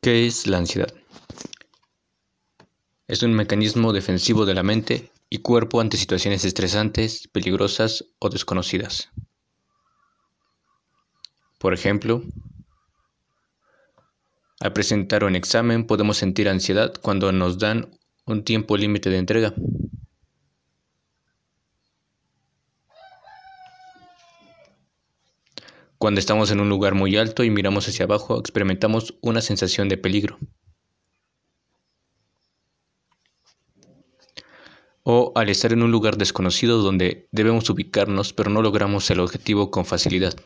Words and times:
¿Qué 0.00 0.26
es 0.26 0.46
la 0.46 0.58
ansiedad? 0.58 0.94
Es 3.08 3.24
un 3.24 3.34
mecanismo 3.34 3.92
defensivo 3.92 4.46
de 4.46 4.54
la 4.54 4.62
mente 4.62 5.10
y 5.28 5.38
cuerpo 5.38 5.80
ante 5.80 5.96
situaciones 5.96 6.44
estresantes, 6.44 7.26
peligrosas 7.26 8.04
o 8.20 8.28
desconocidas. 8.28 9.10
Por 11.58 11.74
ejemplo, 11.74 12.22
al 14.60 14.72
presentar 14.72 15.24
un 15.24 15.34
examen 15.34 15.84
podemos 15.84 16.16
sentir 16.16 16.48
ansiedad 16.48 16.94
cuando 17.02 17.32
nos 17.32 17.58
dan 17.58 17.90
un 18.24 18.44
tiempo 18.44 18.76
límite 18.76 19.10
de 19.10 19.18
entrega. 19.18 19.54
Cuando 25.98 26.20
estamos 26.20 26.52
en 26.52 26.60
un 26.60 26.68
lugar 26.68 26.94
muy 26.94 27.16
alto 27.16 27.42
y 27.42 27.50
miramos 27.50 27.88
hacia 27.88 28.04
abajo, 28.04 28.38
experimentamos 28.38 29.14
una 29.20 29.40
sensación 29.40 29.88
de 29.88 29.98
peligro. 29.98 30.38
O 35.02 35.32
al 35.34 35.48
estar 35.48 35.72
en 35.72 35.82
un 35.82 35.90
lugar 35.90 36.16
desconocido 36.16 36.78
donde 36.82 37.28
debemos 37.32 37.68
ubicarnos 37.68 38.32
pero 38.32 38.48
no 38.48 38.62
logramos 38.62 39.10
el 39.10 39.18
objetivo 39.18 39.72
con 39.72 39.84
facilidad. 39.84 40.36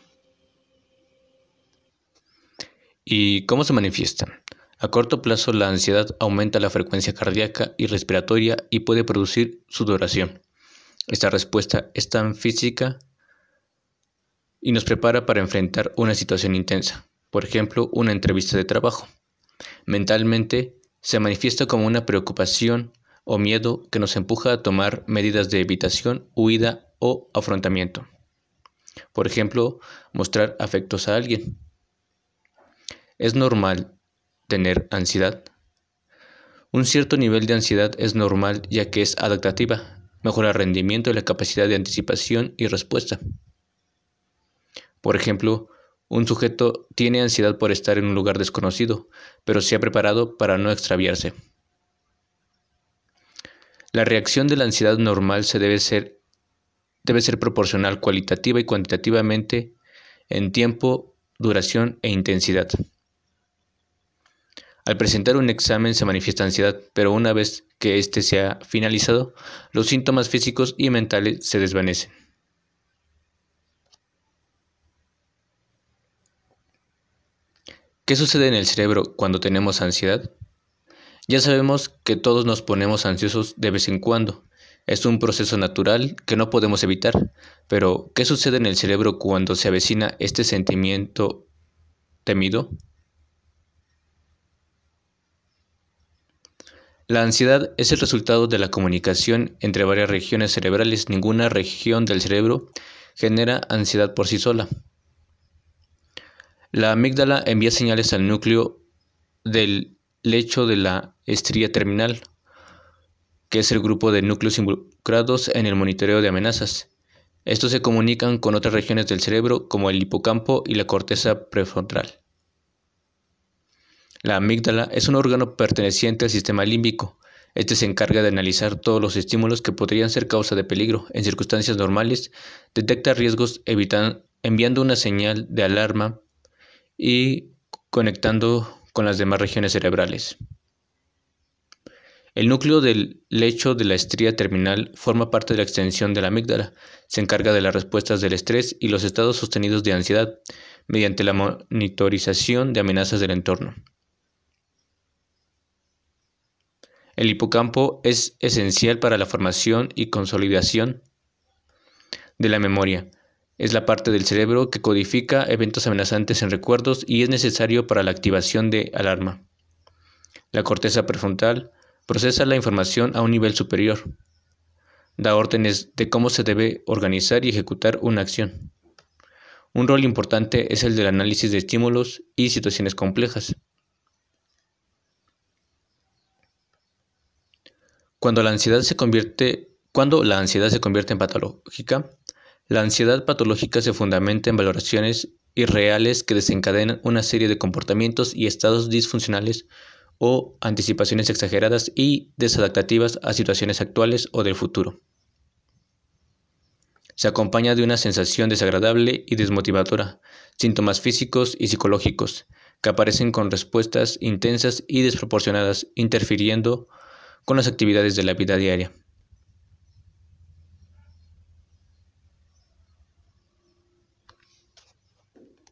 ¿Y 3.05 3.45
cómo 3.45 3.65
se 3.65 3.75
manifiesta? 3.75 4.43
A 4.79 4.89
corto 4.89 5.21
plazo 5.21 5.53
la 5.53 5.69
ansiedad 5.69 6.17
aumenta 6.19 6.61
la 6.61 6.71
frecuencia 6.71 7.13
cardíaca 7.13 7.75
y 7.77 7.89
respiratoria 7.89 8.57
y 8.71 8.81
puede 8.81 9.05
producir 9.05 9.63
sudoración. 9.69 10.41
Esta 11.09 11.29
respuesta 11.29 11.91
es 11.93 12.09
tan 12.09 12.37
física 12.37 12.99
y 14.63 14.73
nos 14.73 14.85
prepara 14.85 15.27
para 15.27 15.41
enfrentar 15.41 15.93
una 15.97 16.15
situación 16.15 16.55
intensa, 16.55 17.05
por 17.31 17.45
ejemplo, 17.45 17.91
una 17.93 18.13
entrevista 18.13 18.57
de 18.57 18.65
trabajo. 18.65 19.09
Mentalmente, 19.85 20.81
se 21.01 21.19
manifiesta 21.19 21.67
como 21.67 21.87
una 21.87 22.07
preocupación 22.07 22.93
o 23.25 23.39
miedo 23.39 23.89
que 23.91 23.99
nos 23.99 24.15
empuja 24.17 24.53
a 24.53 24.63
tomar 24.63 25.05
medidas 25.09 25.51
de 25.51 25.61
evitación, 25.61 26.31
huida 26.35 26.95
o 27.01 27.29
afrontamiento. 27.35 28.07
Por 29.13 29.27
ejemplo, 29.27 29.81
mostrar 30.13 30.57
afectos 30.61 31.09
a 31.09 31.17
alguien. 31.17 31.59
¿Es 33.19 33.35
normal 33.35 33.99
tener 34.47 34.87
ansiedad? 34.93 35.45
Un 36.71 36.87
cierto 36.87 37.17
nivel 37.17 37.47
de 37.47 37.55
ansiedad 37.55 37.93
es 37.99 38.15
normal 38.15 38.63
ya 38.71 38.91
que 38.91 39.03
es 39.03 39.17
adaptativa, 39.19 40.09
mejora 40.23 40.49
el 40.49 40.55
rendimiento 40.55 41.11
y 41.11 41.15
la 41.15 41.25
capacidad 41.25 41.69
de 41.69 41.75
anticipación 41.75 42.55
y 42.57 42.69
respuesta. 42.69 43.19
Por 45.03 45.17
ejemplo, 45.17 45.69
un 46.09 46.27
sujeto 46.27 46.87
tiene 46.95 47.21
ansiedad 47.21 47.59
por 47.59 47.73
estar 47.73 47.99
en 47.99 48.07
un 48.07 48.15
lugar 48.15 48.39
desconocido, 48.39 49.09
pero 49.45 49.61
se 49.61 49.75
ha 49.75 49.81
preparado 49.81 50.39
para 50.39 50.57
no 50.57 50.71
extraviarse. 50.71 51.35
La 53.93 54.07
reacción 54.07 54.47
de 54.47 54.57
la 54.57 54.65
ansiedad 54.65 54.97
normal 54.97 55.45
se 55.45 55.59
debe 55.59 55.79
ser, 55.79 56.19
debe 57.03 57.21
ser 57.21 57.39
proporcional 57.39 58.01
cualitativa 58.01 58.59
y 58.59 58.65
cuantitativamente 58.65 59.75
en 60.29 60.53
tiempo, 60.53 61.15
duración 61.39 61.99
e 62.01 62.09
intensidad. 62.09 62.69
Al 64.85 64.97
presentar 64.97 65.37
un 65.37 65.51
examen 65.51 65.95
se 65.95 66.05
manifiesta 66.05 66.45
ansiedad, 66.45 66.81
pero 66.93 67.13
una 67.13 67.33
vez 67.33 67.67
que 67.79 67.99
éste 67.99 68.23
se 68.23 68.41
ha 68.41 68.59
finalizado, 68.63 69.35
los 69.73 69.89
síntomas 69.89 70.29
físicos 70.29 70.75
y 70.79 70.91
mentales 70.91 71.47
se 71.47 71.59
desvanecen. 71.59 72.22
¿Qué 78.05 78.17
sucede 78.17 78.49
en 78.49 78.55
el 78.55 78.67
cerebro 78.67 79.15
cuando 79.17 79.39
tenemos 79.39 79.81
ansiedad? 79.81 80.33
Ya 81.29 81.41
sabemos 81.41 81.89
que 81.89 82.17
todos 82.17 82.45
nos 82.45 82.61
ponemos 82.61 83.07
ansiosos 83.07 83.55
de 83.57 83.71
vez 83.71 83.87
en 83.87 84.01
cuando. 84.01 84.45
Es 84.87 85.07
un 85.07 85.21
proceso 85.21 85.57
natural 85.57 86.17
que 86.27 86.35
no 86.35 86.51
podemos 86.51 86.83
evitar. 86.83 87.31
Pero, 87.69 88.11
¿qué 88.13 88.25
sucede 88.25 88.57
en 88.57 88.67
el 88.67 88.77
cerebro 88.77 89.21
cuando 89.21 89.55
se 89.55 89.69
avecina 89.69 90.17
este 90.19 90.43
sentimiento 90.43 91.47
temido? 92.25 92.71
La 97.07 97.23
ansiedad 97.23 97.73
es 97.77 97.93
el 97.93 98.01
resultado 98.01 98.49
de 98.49 98.59
la 98.59 98.73
comunicación 98.73 99.57
entre 99.61 99.85
varias 99.85 100.11
regiones 100.11 100.51
cerebrales. 100.51 101.09
Ninguna 101.09 101.49
región 101.49 102.05
del 102.05 102.21
cerebro 102.21 102.73
genera 103.15 103.61
ansiedad 103.69 104.13
por 104.15 104.27
sí 104.27 104.41
sola. 104.41 104.69
La 106.75 106.93
amígdala 106.93 107.45
envía 107.45 107.71
señales 107.71 108.15
al 108.15 108.27
núcleo 108.27 108.81
del 109.45 109.99
lecho 110.23 110.67
de 110.67 110.77
la 110.77 111.15
estría 111.27 111.71
terminal, 111.71 112.23
que 113.51 113.59
es 113.59 113.71
el 113.73 113.81
grupo 113.81 114.11
de 114.11 114.23
núcleos 114.23 114.57
involucrados 114.57 115.49
en 115.49 115.67
el 115.67 115.75
monitoreo 115.75 116.23
de 116.23 116.29
amenazas. 116.29 116.89
Estos 117.45 117.73
se 117.73 117.83
comunican 117.83 118.39
con 118.39 118.55
otras 118.55 118.73
regiones 118.73 119.07
del 119.07 119.21
cerebro 119.21 119.69
como 119.69 119.91
el 119.91 120.01
hipocampo 120.01 120.65
y 120.65 120.77
la 120.77 120.87
corteza 120.87 121.51
prefrontal. 121.51 122.23
La 124.23 124.37
amígdala 124.37 124.89
es 124.93 125.09
un 125.09 125.17
órgano 125.17 125.57
perteneciente 125.59 126.25
al 126.25 126.31
sistema 126.31 126.65
límbico. 126.65 127.19
Este 127.55 127.77
se 127.77 127.85
encarga 127.85 128.23
de 128.23 128.29
analizar 128.29 128.77
todos 128.77 129.03
los 129.03 129.17
estímulos 129.17 129.61
que 129.61 129.73
podrían 129.73 130.09
ser 130.09 130.27
causa 130.27 130.55
de 130.55 130.65
peligro. 130.65 131.05
En 131.13 131.23
circunstancias 131.23 131.77
normales, 131.77 132.33
detecta 132.75 133.13
riesgos 133.13 133.61
enviando 133.67 134.81
una 134.81 134.97
señal 134.97 135.47
de 135.51 135.65
alarma 135.65 136.22
y 137.05 137.57
conectando 137.91 138.79
con 138.93 139.05
las 139.05 139.19
demás 139.19 139.41
regiones 139.41 139.73
cerebrales. 139.73 140.37
El 142.37 142.49
núcleo 142.49 142.81
del 142.81 143.25
lecho 143.29 143.75
de 143.75 143.85
la 143.85 143.97
estría 143.97 144.37
terminal 144.37 144.93
forma 144.95 145.29
parte 145.29 145.53
de 145.53 145.57
la 145.57 145.65
extensión 145.65 146.15
de 146.15 146.21
la 146.21 146.29
amígdala. 146.29 146.73
Se 147.09 147.21
encarga 147.21 147.53
de 147.53 147.61
las 147.61 147.75
respuestas 147.75 148.21
del 148.21 148.35
estrés 148.35 148.77
y 148.79 148.87
los 148.87 149.03
estados 149.03 149.37
sostenidos 149.37 149.83
de 149.83 149.95
ansiedad 149.95 150.39
mediante 150.87 151.25
la 151.25 151.33
monitorización 151.33 152.73
de 152.73 152.81
amenazas 152.81 153.19
del 153.19 153.33
entorno. 153.33 153.75
El 157.17 157.31
hipocampo 157.31 158.01
es 158.05 158.37
esencial 158.39 159.01
para 159.01 159.19
la 159.19 159.27
formación 159.27 159.89
y 159.97 160.11
consolidación 160.11 161.03
de 162.39 162.49
la 162.49 162.61
memoria. 162.61 163.11
Es 163.59 163.73
la 163.73 163.87
parte 163.87 164.11
del 164.11 164.25
cerebro 164.25 164.71
que 164.71 164.81
codifica 164.81 165.45
eventos 165.45 165.87
amenazantes 165.87 166.43
en 166.43 166.51
recuerdos 166.51 167.05
y 167.07 167.23
es 167.23 167.29
necesario 167.29 167.87
para 167.87 168.03
la 168.03 168.11
activación 168.11 168.71
de 168.71 168.91
alarma. 168.95 169.45
La 170.51 170.63
corteza 170.63 171.07
prefrontal 171.07 171.71
procesa 172.07 172.45
la 172.47 172.57
información 172.57 173.17
a 173.17 173.23
un 173.23 173.31
nivel 173.31 173.55
superior. 173.55 174.05
Da 175.17 175.37
órdenes 175.37 175.95
de 175.95 176.09
cómo 176.09 176.31
se 176.31 176.43
debe 176.43 176.83
organizar 176.87 177.45
y 177.45 177.51
ejecutar 177.51 177.99
una 178.03 178.23
acción. 178.23 178.73
Un 179.75 179.89
rol 179.89 180.05
importante 180.05 180.73
es 180.73 180.85
el 180.85 180.97
del 180.97 181.07
análisis 181.07 181.51
de 181.51 181.59
estímulos 181.59 182.23
y 182.37 182.51
situaciones 182.51 182.95
complejas. 182.95 183.57
Cuando 188.19 188.43
la 188.43 188.51
ansiedad 188.51 188.83
se 188.83 188.95
convierte, 188.97 189.71
cuando 189.93 190.23
la 190.23 190.39
ansiedad 190.39 190.69
se 190.69 190.81
convierte 190.81 191.15
en 191.15 191.19
patológica, 191.19 192.11
la 192.73 192.81
ansiedad 192.81 193.25
patológica 193.25 193.83
se 193.83 193.93
fundamenta 193.93 194.51
en 194.51 194.57
valoraciones 194.57 195.29
irreales 195.55 196.23
que 196.23 196.35
desencadenan 196.35 197.01
una 197.05 197.23
serie 197.23 197.49
de 197.49 197.59
comportamientos 197.59 198.35
y 198.35 198.47
estados 198.47 198.89
disfuncionales 198.89 199.67
o 200.19 200.57
anticipaciones 200.61 201.29
exageradas 201.31 201.93
y 201.95 202.33
desadaptativas 202.37 203.19
a 203.23 203.33
situaciones 203.33 203.81
actuales 203.81 204.29
o 204.33 204.43
del 204.43 204.55
futuro. 204.55 205.03
Se 207.15 207.29
acompaña 207.29 207.75
de 207.75 207.85
una 207.85 207.99
sensación 207.99 208.49
desagradable 208.49 209.25
y 209.27 209.37
desmotivadora, 209.37 210.21
síntomas 210.57 211.01
físicos 211.01 211.55
y 211.59 211.69
psicológicos, 211.69 212.47
que 212.81 212.89
aparecen 212.89 213.33
con 213.33 213.51
respuestas 213.51 214.17
intensas 214.21 214.83
y 214.89 215.03
desproporcionadas, 215.03 215.87
interfiriendo 215.95 216.89
con 217.45 217.59
las 217.59 217.67
actividades 217.67 218.17
de 218.17 218.23
la 218.25 218.35
vida 218.35 218.57
diaria. 218.57 218.93